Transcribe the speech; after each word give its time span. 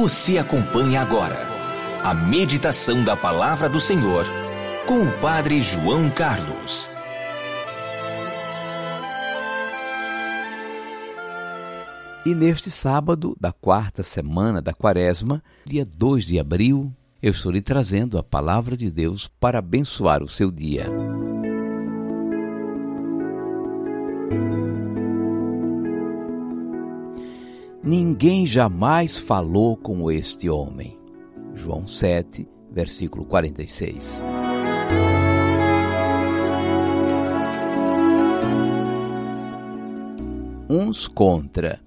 Você 0.00 0.38
acompanha 0.38 1.02
agora 1.02 1.36
a 2.04 2.14
meditação 2.14 3.02
da 3.02 3.16
Palavra 3.16 3.68
do 3.68 3.80
Senhor 3.80 4.24
com 4.86 5.02
o 5.02 5.12
Padre 5.20 5.60
João 5.60 6.08
Carlos. 6.08 6.88
E 12.24 12.32
neste 12.32 12.70
sábado 12.70 13.36
da 13.40 13.50
quarta 13.50 14.04
semana 14.04 14.62
da 14.62 14.72
Quaresma, 14.72 15.42
dia 15.66 15.84
2 15.84 16.26
de 16.26 16.38
abril, 16.38 16.92
eu 17.20 17.32
estou 17.32 17.50
lhe 17.50 17.60
trazendo 17.60 18.18
a 18.18 18.22
palavra 18.22 18.76
de 18.76 18.92
Deus 18.92 19.26
para 19.26 19.58
abençoar 19.58 20.22
o 20.22 20.28
seu 20.28 20.52
dia. 20.52 20.86
Ninguém 27.88 28.44
jamais 28.44 29.16
falou 29.16 29.74
com 29.74 30.10
este 30.10 30.46
homem. 30.50 30.98
João 31.54 31.88
7, 31.88 32.46
versículo 32.70 33.24
46. 33.24 34.22
Uns 40.68 41.08
contra, 41.08 41.80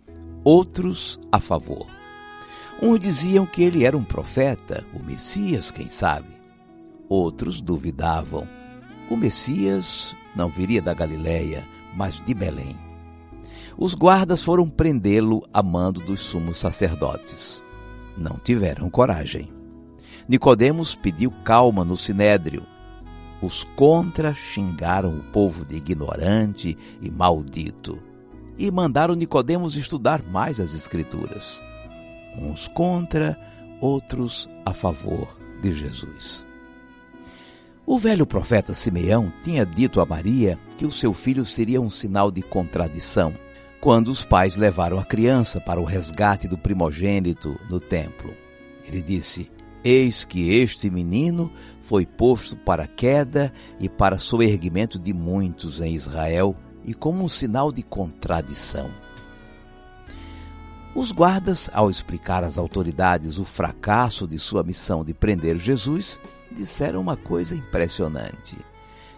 outros 0.43 1.19
a 1.31 1.39
favor. 1.39 1.85
Uns 2.81 2.99
diziam 2.99 3.45
que 3.45 3.61
ele 3.61 3.86
era 3.86 3.95
um 3.95 4.03
profeta, 4.03 4.83
o 4.95 5.05
Messias, 5.05 5.69
quem 5.69 5.88
sabe. 5.88 6.36
Outros 7.08 7.61
duvidavam. 7.61 8.47
O 9.08 9.15
Messias 9.15 10.15
não 10.36 10.49
viria 10.49 10.81
da 10.81 10.95
Galiléia, 10.95 11.63
mas 11.95 12.19
de 12.25 12.33
Belém. 12.33 12.91
Os 13.77 13.94
guardas 13.94 14.41
foram 14.41 14.69
prendê-lo 14.69 15.44
a 15.53 15.64
mando 15.64 16.00
dos 16.00 16.19
sumos 16.19 16.58
sacerdotes. 16.58 17.64
Não 18.17 18.38
tiveram 18.38 18.89
coragem. 18.89 19.50
Nicodemos 20.27 20.95
pediu 20.95 21.31
calma 21.44 21.83
no 21.83 21.98
sinédrio. 21.98 22.64
Os 23.42 23.64
contra 23.76 24.33
xingaram 24.33 25.17
o 25.17 25.23
povo 25.23 25.65
de 25.65 25.76
ignorante 25.76 26.77
e 27.02 27.09
maldito 27.09 27.98
e 28.58 28.70
mandaram 28.70 29.15
Nicodemos 29.15 29.76
estudar 29.76 30.23
mais 30.23 30.59
as 30.59 30.76
escrituras. 30.76 31.59
Uns 32.38 32.67
contra, 32.67 33.38
outros 33.80 34.48
a 34.64 34.73
favor 34.73 35.27
de 35.64 35.73
Jesus. 35.73 36.45
O 37.86 37.98
velho 37.98 38.26
profeta 38.27 38.73
Simeão 38.73 39.33
tinha 39.43 39.65
dito 39.65 39.99
a 39.99 40.05
Maria 40.05 40.59
que 40.77 40.86
o 40.86 40.92
seu 40.92 41.14
filho 41.14 41.43
seria 41.43 41.82
um 41.82 41.89
sinal 41.89 42.30
de 42.30 42.43
contradição 42.43 43.33
quando 43.81 44.09
os 44.09 44.23
pais 44.23 44.55
levaram 44.55 44.99
a 44.99 45.03
criança 45.03 45.59
para 45.59 45.81
o 45.81 45.83
resgate 45.83 46.47
do 46.47 46.55
primogênito 46.55 47.59
no 47.67 47.80
templo. 47.80 48.31
Ele 48.86 49.02
disse: 49.02 49.52
Eis 49.83 50.23
que 50.23 50.52
este 50.52 50.87
menino 50.89 51.52
foi 51.81 52.05
posto 52.05 52.55
para 52.55 52.86
queda 52.86 53.52
e 53.80 53.89
para 53.89 54.20
soerguimento 54.20 54.99
de 54.99 55.14
muitos 55.14 55.81
em 55.81 55.93
Israel, 55.93 56.55
e 56.86 56.93
como 56.93 57.23
um 57.23 57.27
sinal 57.27 57.71
de 57.71 57.81
contradição. 57.81 58.89
Os 60.93 61.11
guardas, 61.11 61.70
ao 61.73 61.89
explicar 61.89 62.43
às 62.43 62.58
autoridades 62.58 63.39
o 63.39 63.45
fracasso 63.45 64.27
de 64.27 64.37
sua 64.37 64.61
missão 64.61 65.03
de 65.03 65.14
prender 65.14 65.58
Jesus, 65.58 66.20
disseram 66.52 67.02
uma 67.02 67.17
coisa 67.17 67.55
impressionante: 67.55 68.58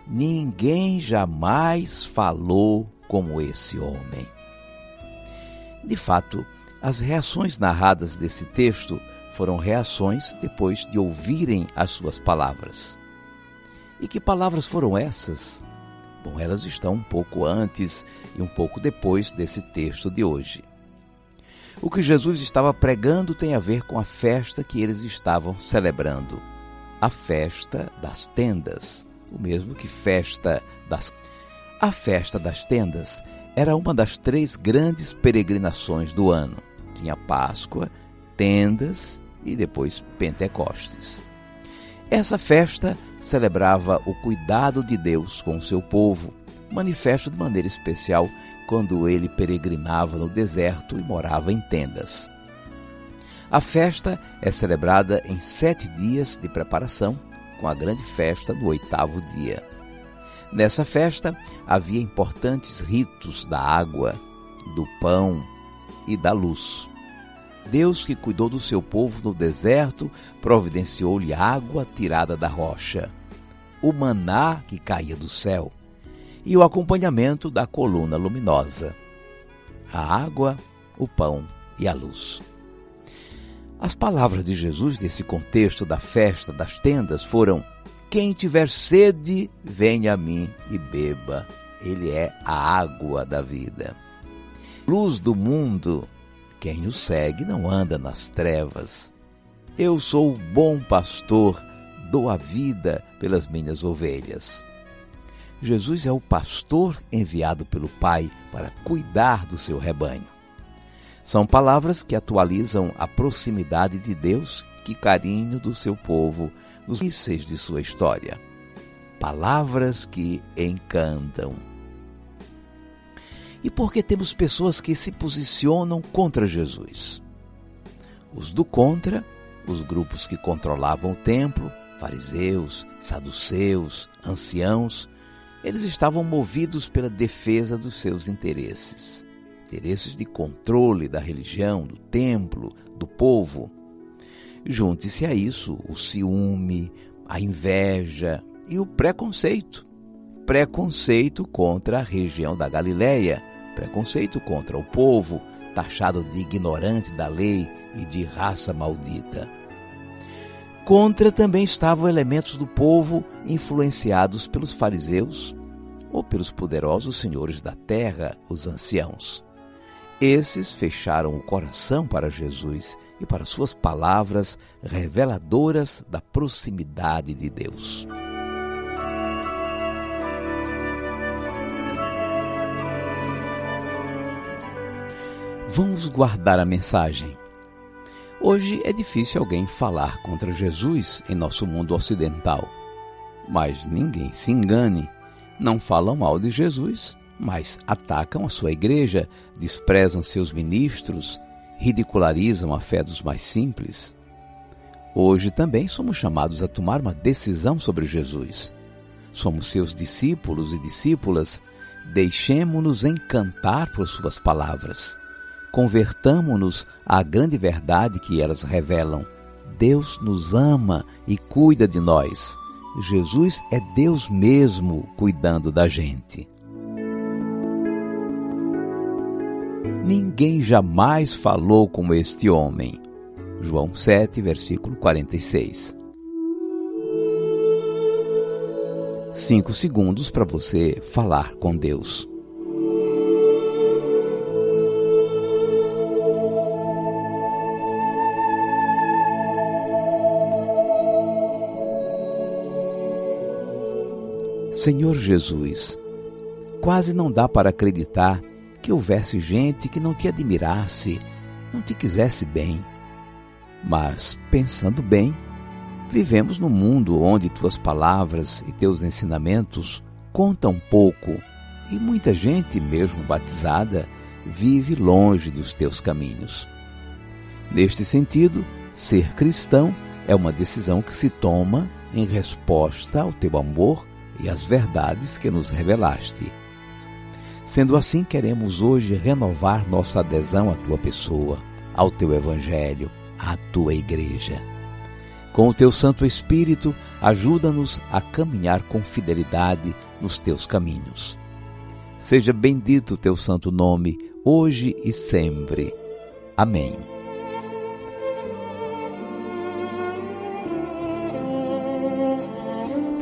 Ninguém 0.07 1.02
jamais 1.02 2.06
falou 2.06 2.90
como 3.09 3.41
esse 3.41 3.78
homem. 3.78 4.25
De 5.84 5.96
fato, 5.96 6.46
as 6.82 7.00
reações 7.00 7.58
narradas 7.58 8.16
desse 8.16 8.46
texto 8.46 9.00
foram 9.36 9.58
reações 9.58 10.34
depois 10.42 10.86
de 10.86 11.00
ouvirem 11.00 11.68
as 11.76 11.92
suas 11.92 12.20
palavras. 12.20 12.98
E 14.00 14.08
que 14.08 14.20
palavras 14.20 14.66
foram 14.66 14.98
essas? 14.98 15.62
Bom, 16.24 16.40
elas 16.40 16.66
estão 16.66 16.94
um 16.94 17.04
pouco 17.04 17.46
antes 17.46 18.06
e 18.38 18.42
um 18.42 18.48
pouco 18.48 18.80
depois 18.80 19.32
desse 19.32 19.62
texto 19.62 20.10
de 20.10 20.24
hoje. 20.24 20.64
O 21.82 21.90
que 21.90 22.02
Jesus 22.02 22.40
estava 22.40 22.74
pregando 22.74 23.34
tem 23.34 23.56
a 23.56 23.60
ver 23.60 23.82
com 23.84 24.00
a 24.00 24.06
festa 24.06 24.64
que 24.64 24.82
eles 24.82 25.02
estavam 25.02 25.58
celebrando, 25.60 26.42
a 27.02 27.10
festa 27.10 27.92
das 28.02 28.28
tendas, 28.28 29.06
o 29.32 29.42
mesmo 29.42 29.76
que 29.76 29.88
festa 29.88 30.64
das 30.88 31.14
A 31.82 31.92
festa 31.92 32.40
das 32.40 32.64
tendas 32.64 33.22
era 33.56 33.75
uma 33.75 33.94
das 33.94 34.18
três 34.18 34.56
grandes 34.56 35.14
peregrinações 35.14 36.12
do 36.14 36.31
ano. 36.31 36.58
Tinha 36.96 37.16
Páscoa, 37.16 37.90
tendas 38.36 39.22
e 39.46 39.56
depois 39.56 40.03
Pentecostes. 40.18 41.22
Essa 42.09 42.38
festa 42.38 42.97
celebrava 43.19 44.02
o 44.06 44.14
cuidado 44.16 44.84
de 44.84 44.97
Deus 44.97 45.41
com 45.41 45.58
o 45.58 45.62
seu 45.62 45.81
povo, 45.81 46.34
manifesto 46.72 47.31
de 47.31 47.38
maneira 47.38 47.68
especial 47.68 48.30
quando 48.68 49.08
ele 49.08 49.30
peregrinava 49.30 50.18
no 50.18 50.30
deserto 50.30 50.97
e 50.97 51.02
morava 51.02 51.52
em 51.52 51.59
tendas. 51.62 52.30
A 53.52 53.62
festa 53.62 54.20
é 54.41 54.52
celebrada 54.52 55.22
em 55.25 55.40
sete 55.40 55.88
dias 55.90 56.40
de 56.41 56.50
preparação, 56.50 57.20
com 57.59 57.68
a 57.68 57.74
grande 57.74 58.03
festa 58.03 58.53
no 58.53 58.68
oitavo 58.68 59.22
dia. 59.35 59.72
Nessa 60.53 60.86
festa 60.86 61.36
havia 61.66 62.00
importantes 62.00 62.80
ritos 62.80 63.44
da 63.46 63.59
água, 63.59 64.16
do 64.75 64.88
pão 65.02 65.44
e 66.08 66.16
da 66.16 66.31
luz. 66.31 66.88
Deus 67.72 68.06
que 68.06 68.16
cuidou 68.16 68.50
do 68.50 68.59
seu 68.59 68.81
povo 68.81 69.19
no 69.24 69.34
deserto, 69.34 70.12
providenciou-lhe 70.41 71.34
água 71.34 71.88
tirada 71.96 72.38
da 72.38 72.47
rocha, 72.47 73.09
o 73.81 73.91
maná 73.91 74.62
que 74.68 74.78
caía 74.78 75.16
do 75.16 75.28
céu 75.28 75.72
e 76.46 76.56
o 76.56 76.62
acompanhamento 76.62 77.50
da 77.50 77.66
coluna 77.66 78.18
luminosa, 78.18 78.96
a 79.91 80.24
água, 80.24 80.58
o 80.97 81.08
pão 81.08 81.47
e 81.79 81.88
a 81.88 81.94
luz. 81.94 82.41
As 83.79 83.96
palavras 83.96 84.46
de 84.46 84.55
Jesus 84.55 85.00
nesse 85.00 85.23
contexto 85.23 85.85
da 85.85 86.00
festa 86.00 86.53
das 86.53 86.79
tendas 86.79 87.23
foram: 87.23 87.64
quem 88.14 88.32
tiver 88.32 88.70
sede, 88.70 89.50
venha 89.64 90.14
a 90.14 90.18
mim 90.18 90.48
e 90.70 90.78
beba. 90.78 91.48
Ele 91.82 92.12
é 92.12 92.32
a 92.46 92.54
água 92.54 93.26
da 93.26 93.42
vida. 93.42 93.96
Luz 94.88 95.20
do 95.20 95.34
mundo, 95.34 96.08
quem 96.60 96.86
o 96.86 96.92
segue 96.92 97.44
não 97.44 97.68
anda 97.68 97.98
nas 97.98 98.28
trevas. 98.28 99.12
Eu 99.80 100.00
sou 100.00 100.32
o 100.32 100.38
bom 100.54 100.80
pastor, 100.80 101.60
dou 102.12 102.30
a 102.30 102.38
vida 102.38 103.04
pelas 103.20 103.48
minhas 103.48 103.84
ovelhas. 103.84 104.64
Jesus 105.60 106.06
é 106.06 106.12
o 106.12 106.22
pastor 106.22 107.02
enviado 107.12 107.66
pelo 107.66 107.90
Pai 107.90 108.30
para 108.52 108.70
cuidar 108.84 109.44
do 109.48 109.58
seu 109.58 109.80
rebanho. 109.80 110.28
São 111.24 111.48
palavras 111.48 112.04
que 112.04 112.16
atualizam 112.16 112.92
a 112.96 113.08
proximidade 113.08 113.98
de 113.98 114.14
Deus 114.14 114.64
que 114.86 114.94
carinho 114.94 115.58
do 115.58 115.74
seu 115.74 115.96
povo 115.96 116.52
nos 116.88 117.00
mísseis 117.00 117.46
de 117.46 117.58
sua 117.58 117.82
história. 117.82 118.40
Palavras 119.20 120.06
que 120.06 120.41
encantam. 120.58 121.53
E 123.64 123.70
por 123.70 123.91
que 123.91 124.03
temos 124.03 124.34
pessoas 124.34 124.82
que 124.82 124.94
se 124.96 125.12
posicionam 125.12 126.02
contra 126.02 126.46
Jesus? 126.46 127.22
Os 128.35 128.52
do 128.52 128.66
contra, 128.66 129.24
os 129.68 129.82
grupos 129.82 130.28
que 130.28 130.35
controlavam 130.35 131.12
o 131.12 131.16
templo, 131.16 131.72
fariseus, 132.00 132.86
saduceus, 133.00 134.09
anciãos, 134.26 135.08
eles 135.64 135.84
estavam 135.84 136.24
movidos 136.24 136.90
pela 136.90 137.09
defesa 137.09 137.78
dos 137.78 137.96
seus 137.96 138.28
interesses 138.28 139.26
interesses 139.74 140.16
de 140.16 140.26
controle 140.26 141.08
da 141.08 141.20
religião, 141.20 141.86
do 141.86 141.97
templo, 141.97 142.76
do 142.96 143.08
povo. 143.08 143.72
Junte-se 144.66 145.26
a 145.26 145.34
isso 145.34 145.80
o 145.88 145.96
ciúme, 145.96 146.92
a 147.28 147.40
inveja 147.40 148.44
e 148.68 148.80
o 148.80 148.86
preconceito. 148.86 149.86
Preconceito 150.46 151.46
contra 151.46 152.00
a 152.00 152.04
região 152.04 152.56
da 152.56 152.70
Galileia, 152.70 153.42
preconceito 153.76 154.40
contra 154.40 154.78
o 154.78 154.84
povo, 154.84 155.42
taxado 155.76 156.24
de 156.24 156.40
ignorante 156.40 157.12
da 157.12 157.28
lei 157.28 157.70
e 157.96 158.06
de 158.06 158.24
raça 158.24 158.74
maldita. 158.74 159.50
Contra 160.86 161.32
também 161.32 161.64
estavam 161.64 162.10
elementos 162.10 162.58
do 162.58 162.68
povo 162.68 163.24
influenciados 163.46 164.48
pelos 164.48 164.74
fariseus 164.74 165.56
ou 166.12 166.24
pelos 166.24 166.52
poderosos 166.52 167.20
senhores 167.20 167.62
da 167.62 167.74
terra, 167.74 168.38
os 168.50 168.68
anciãos. 168.68 169.44
Esses 170.22 170.72
fecharam 170.72 171.36
o 171.36 171.42
coração 171.42 172.06
para 172.06 172.30
Jesus 172.30 172.98
e 173.20 173.26
para 173.26 173.46
suas 173.46 173.74
palavras 173.74 174.58
reveladoras 174.82 176.06
da 176.10 176.22
proximidade 176.22 177.34
de 177.34 177.50
Deus. 177.50 178.08
Vamos 185.70 186.08
guardar 186.08 186.60
a 186.60 186.66
mensagem. 186.66 187.36
Hoje 188.40 188.82
é 188.84 188.94
difícil 188.94 189.42
alguém 189.42 189.66
falar 189.66 190.22
contra 190.22 190.54
Jesus 190.54 191.24
em 191.30 191.34
nosso 191.34 191.66
mundo 191.66 191.96
ocidental. 191.96 192.70
Mas 193.50 193.86
ninguém 193.86 194.32
se 194.32 194.52
engane, 194.52 195.10
não 195.60 195.80
falam 195.80 196.16
mal 196.16 196.40
de 196.40 196.50
Jesus 196.50 197.18
mas 197.40 197.80
atacam 197.86 198.46
a 198.46 198.50
sua 198.50 198.72
igreja, 198.72 199.28
desprezam 199.58 200.24
seus 200.24 200.52
ministros, 200.52 201.40
ridicularizam 201.78 202.73
a 202.73 202.79
fé 202.79 203.03
dos 203.03 203.22
mais 203.22 203.41
simples. 203.41 204.16
Hoje 205.16 205.52
também 205.52 205.87
somos 205.87 206.17
chamados 206.17 206.64
a 206.64 206.67
tomar 206.67 207.02
uma 207.02 207.14
decisão 207.14 207.79
sobre 207.79 208.05
Jesus. 208.05 208.73
Somos 209.31 209.72
seus 209.72 209.93
discípulos 209.93 210.73
e 210.73 210.79
discípulas, 210.79 211.61
deixemo-nos 212.14 213.03
encantar 213.03 213.91
por 213.91 214.08
suas 214.08 214.40
palavras. 214.40 215.17
Convertamo-nos 215.72 216.87
à 217.05 217.23
grande 217.23 217.58
verdade 217.58 218.19
que 218.19 218.41
elas 218.41 218.61
revelam. 218.61 219.26
Deus 219.78 220.19
nos 220.22 220.53
ama 220.53 221.03
e 221.28 221.37
cuida 221.37 221.87
de 221.87 221.99
nós. 221.99 222.55
Jesus 223.09 223.59
é 223.72 223.79
Deus 223.96 224.29
mesmo 224.29 225.09
cuidando 225.17 225.72
da 225.72 225.87
gente. 225.87 226.47
Ninguém 230.03 230.59
jamais 230.59 231.34
falou 231.34 231.88
como 231.88 232.14
este 232.14 232.50
homem. 232.50 233.00
João 233.61 233.94
7, 233.94 234.41
versículo 234.41 234.97
46. 234.97 235.96
Cinco 239.32 239.73
segundos 239.73 240.29
para 240.29 240.44
você 240.44 241.02
falar 241.02 241.55
com 241.55 241.73
Deus. 241.73 242.28
Senhor 254.70 255.16
Jesus, 255.16 255.97
quase 256.82 257.13
não 257.13 257.32
dá 257.32 257.48
para 257.48 257.70
acreditar 257.70 258.44
que 258.84 258.91
houvesse 258.91 259.39
gente 259.39 259.88
que 259.88 260.00
não 260.00 260.13
te 260.13 260.27
admirasse, 260.27 261.18
não 261.74 261.82
te 261.82 261.94
quisesse 261.94 262.46
bem. 262.46 262.84
Mas, 263.82 264.38
pensando 264.51 265.01
bem, 265.01 265.36
vivemos 266.12 266.60
num 266.60 266.70
mundo 266.70 267.22
onde 267.22 267.50
tuas 267.50 267.77
palavras 267.77 268.63
e 268.68 268.74
teus 268.74 269.01
ensinamentos 269.01 270.03
contam 270.34 270.80
pouco 270.91 271.41
e 271.89 271.96
muita 271.96 272.34
gente, 272.34 272.80
mesmo 272.82 273.24
batizada, 273.24 274.08
vive 274.46 274.96
longe 274.96 275.50
dos 275.50 275.74
teus 275.74 276.01
caminhos. 276.01 276.68
Neste 277.72 278.03
sentido, 278.03 278.65
ser 278.94 279.34
cristão 279.34 279.96
é 280.27 280.36
uma 280.36 280.51
decisão 280.51 281.01
que 281.01 281.13
se 281.13 281.29
toma 281.29 281.89
em 282.13 282.25
resposta 282.25 283.22
ao 283.22 283.32
teu 283.32 283.58
amor 283.58 284.06
e 284.44 284.50
às 284.50 284.63
verdades 284.63 285.38
que 285.38 285.50
nos 285.50 285.70
revelaste. 285.70 286.51
Sendo 287.65 287.96
assim, 287.96 288.24
queremos 288.24 288.82
hoje 288.82 289.13
renovar 289.13 289.88
nossa 289.89 290.20
adesão 290.20 290.70
à 290.70 290.75
tua 290.75 290.98
pessoa, 290.98 291.58
ao 291.94 292.12
teu 292.12 292.34
evangelho, 292.34 293.10
à 293.39 293.56
tua 293.72 293.94
igreja. 293.94 294.62
Com 295.54 295.70
o 295.70 295.74
teu 295.74 295.92
Santo 295.92 296.25
Espírito, 296.25 296.96
ajuda-nos 297.22 298.01
a 298.12 298.20
caminhar 298.20 298.82
com 298.84 299.01
fidelidade 299.01 299.96
nos 300.20 300.39
teus 300.39 300.65
caminhos. 300.65 301.38
Seja 302.18 302.51
bendito 302.51 303.13
o 303.13 303.18
teu 303.18 303.36
santo 303.36 303.72
nome, 303.72 304.18
hoje 304.44 304.96
e 305.04 305.13
sempre. 305.13 305.94
Amém. 306.58 307.12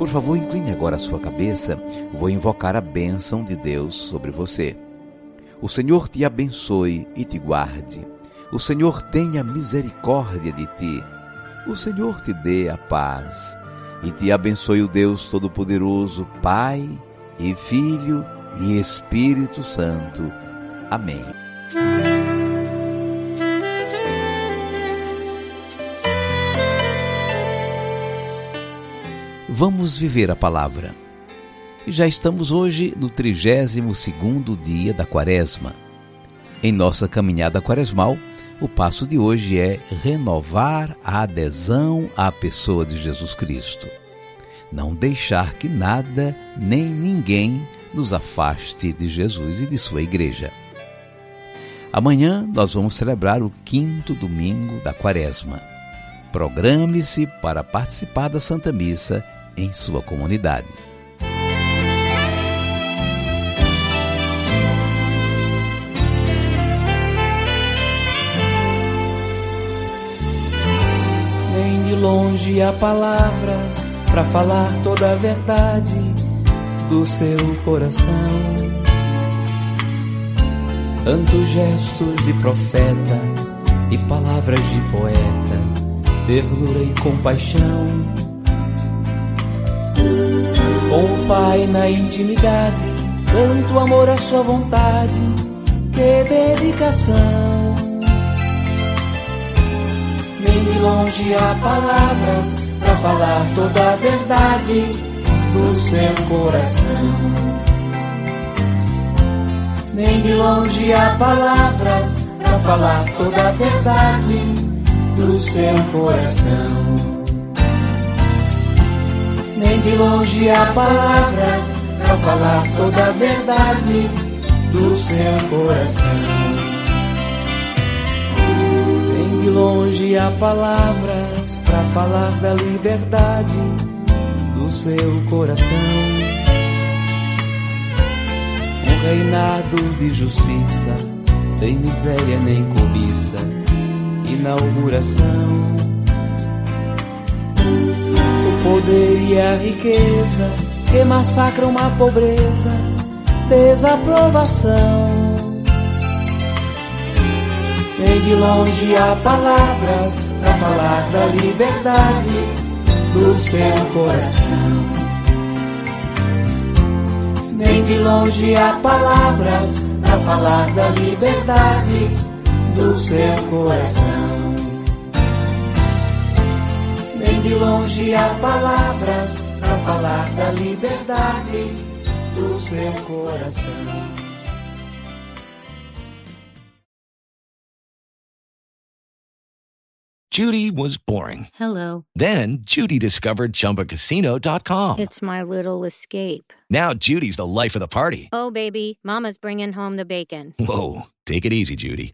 Por 0.01 0.07
favor, 0.07 0.36
incline 0.36 0.71
agora 0.71 0.95
a 0.95 1.00
sua 1.00 1.19
cabeça. 1.19 1.77
Vou 2.12 2.27
invocar 2.27 2.75
a 2.75 2.81
bênção 2.81 3.44
de 3.44 3.56
Deus 3.56 3.94
sobre 3.94 4.31
você. 4.31 4.75
O 5.62 5.69
Senhor 5.69 6.09
te 6.09 6.25
abençoe 6.25 7.07
e 7.15 7.24
te 7.24 7.38
guarde. 7.38 8.03
O 8.51 8.57
Senhor 8.57 9.03
tenha 9.03 9.44
misericórdia 9.44 10.51
de 10.53 10.65
ti. 10.75 11.03
O 11.68 11.75
Senhor 11.75 12.19
te 12.19 12.33
dê 12.33 12.68
a 12.68 12.77
paz. 12.77 13.56
E 14.01 14.09
te 14.09 14.31
abençoe 14.31 14.81
o 14.81 14.88
Deus 14.88 15.30
Todo-Poderoso, 15.30 16.27
Pai 16.42 16.83
e 17.39 17.54
Filho 17.54 18.25
e 18.59 18.80
Espírito 18.80 19.62
Santo. 19.62 20.31
Amém. 20.89 21.24
Vamos 29.61 29.95
viver 29.95 30.31
a 30.31 30.35
palavra. 30.35 30.95
Já 31.87 32.07
estamos 32.07 32.51
hoje 32.51 32.95
no 32.97 33.11
32º 33.11 34.59
dia 34.59 34.91
da 34.91 35.06
quaresma. 35.06 35.75
Em 36.63 36.71
nossa 36.71 37.07
caminhada 37.07 37.61
quaresmal, 37.61 38.18
o 38.59 38.68
passo 38.68 39.06
de 39.06 39.19
hoje 39.19 39.59
é 39.59 39.80
renovar 40.01 40.97
a 41.03 41.21
adesão 41.21 42.09
à 42.18 42.31
pessoa 42.31 42.83
de 42.83 42.99
Jesus 42.99 43.35
Cristo. 43.35 43.87
Não 44.71 44.95
deixar 44.95 45.53
que 45.53 45.69
nada 45.69 46.35
nem 46.57 46.85
ninguém 46.85 47.61
nos 47.94 48.13
afaste 48.13 48.91
de 48.91 49.07
Jesus 49.07 49.61
e 49.61 49.68
de 49.68 49.77
sua 49.77 50.01
igreja. 50.01 50.51
Amanhã 51.94 52.49
nós 52.51 52.73
vamos 52.73 52.95
celebrar 52.95 53.44
o 53.44 53.53
quinto 53.63 54.15
domingo 54.15 54.80
da 54.83 54.91
quaresma. 54.91 55.61
Programe-se 56.31 57.27
para 57.44 57.63
participar 57.63 58.27
da 58.27 58.41
Santa 58.41 58.71
Missa 58.71 59.23
em 59.58 59.72
sua 59.74 60.02
comunidade. 60.02 60.68
Nem 71.54 71.84
de 71.84 71.96
longe 71.96 72.62
há 72.62 72.74
palavras 72.74 73.86
para 74.10 74.24
falar 74.26 74.72
toda 74.84 75.12
a 75.12 75.16
verdade 75.16 76.00
do 76.90 77.06
seu 77.06 77.56
coração. 77.64 78.06
Tantos 81.04 81.50
gestos 81.50 82.26
de 82.26 82.34
profeta 82.34 83.20
e 83.90 83.98
palavras 84.08 84.60
de 84.72 84.80
poeta, 84.92 86.28
ternura 86.28 86.84
e 86.84 86.94
compaixão 87.02 88.31
com 90.92 91.06
o 91.06 91.26
Pai 91.26 91.66
na 91.68 91.90
intimidade, 91.90 92.76
tanto 93.31 93.80
amor 93.80 94.10
à 94.10 94.18
sua 94.18 94.44
vontade, 94.44 95.19
que 95.94 96.26
dedicação. 96.28 97.16
Nem 100.42 100.64
de 100.64 100.80
longe 100.80 101.33
há 101.33 101.56
palavras 101.62 102.64
para 102.81 102.95
falar 102.98 103.45
toda 103.56 103.94
a 103.94 103.95
verdade 103.95 104.86
do 105.54 105.80
seu 105.80 106.28
coração. 106.28 107.42
Nem 109.94 110.21
de 110.21 110.33
longe 110.33 110.94
há 110.94 111.16
palavras 111.18 112.26
para 112.44 112.60
falar 112.60 113.06
toda 113.18 113.48
a 113.48 113.52
verdade 113.52 114.40
do 115.16 115.40
seu 115.40 115.74
coração. 115.94 117.20
Nem 119.61 119.80
de 119.80 119.95
longe 119.95 120.49
há 120.49 120.65
palavras 120.73 121.77
para 121.99 122.18
falar 122.18 122.63
toda 122.75 123.06
a 123.06 123.11
verdade 123.11 124.09
do 124.71 124.97
seu 124.97 125.49
coração. 125.49 126.07
Nem 129.13 129.41
de 129.41 129.49
longe 129.51 130.18
há 130.18 130.31
palavras 130.39 131.61
para 131.63 131.83
falar 131.94 132.31
da 132.41 132.53
liberdade 132.56 133.59
do 134.56 134.68
seu 134.71 135.23
coração. 135.30 135.68
Um 138.87 139.06
reinado 139.06 139.77
de 139.99 140.11
justiça, 140.11 140.95
sem 141.59 141.75
miséria 141.77 142.39
nem 142.39 142.65
cobiça, 142.73 143.37
inauguração 144.27 145.91
poder 148.63 149.21
e 149.21 149.39
a 149.39 149.56
riqueza 149.56 150.49
que 150.89 151.03
massacram 151.03 151.73
a 151.77 151.89
pobreza, 151.97 152.71
desaprovação. 153.49 155.31
Nem 157.99 158.21
de 158.21 158.35
longe 158.35 158.95
há 158.95 159.15
palavras 159.23 160.27
para 160.41 160.53
falar 160.56 161.09
da 161.11 161.25
liberdade 161.27 162.71
do 163.13 163.39
seu 163.39 163.85
coração. 163.94 165.01
Nem 167.53 167.83
de 167.83 167.97
longe 167.99 168.56
há 168.56 168.73
palavras 168.81 169.85
para 170.01 170.19
falar 170.19 170.73
da 170.73 170.89
liberdade 170.89 172.09
do 172.75 172.97
seu 172.99 173.35
coração. 173.49 174.41
De 177.52 177.56
longe 177.56 178.16
há 178.16 178.34
palavras 178.36 179.42
para 179.60 179.78
falar 179.80 180.36
da 180.36 180.52
liberdade 180.52 181.66
do 182.34 182.58
seu 182.60 182.94
coração. 183.06 183.92
Judy 190.34 190.72
was 190.72 190.96
boring. 190.96 191.50
Hello. 191.56 192.06
Then 192.16 192.60
Judy 192.62 192.98
discovered 192.98 193.52
chumbacasino.com. 193.52 195.00
It's 195.00 195.22
my 195.22 195.44
little 195.44 195.84
escape. 195.84 196.54
Now 196.70 196.94
Judy's 196.94 197.36
the 197.36 197.46
life 197.46 197.76
of 197.76 197.81
the 197.81 197.90
party. 197.90 198.30
Oh, 198.31 198.50
baby, 198.50 198.98
Mama's 199.04 199.38
bringing 199.38 199.74
home 199.74 199.98
the 199.98 200.06
bacon. 200.06 200.54
Whoa. 200.58 201.08
Take 201.26 201.44
it 201.46 201.52
easy, 201.52 201.76
Judy. 201.76 202.14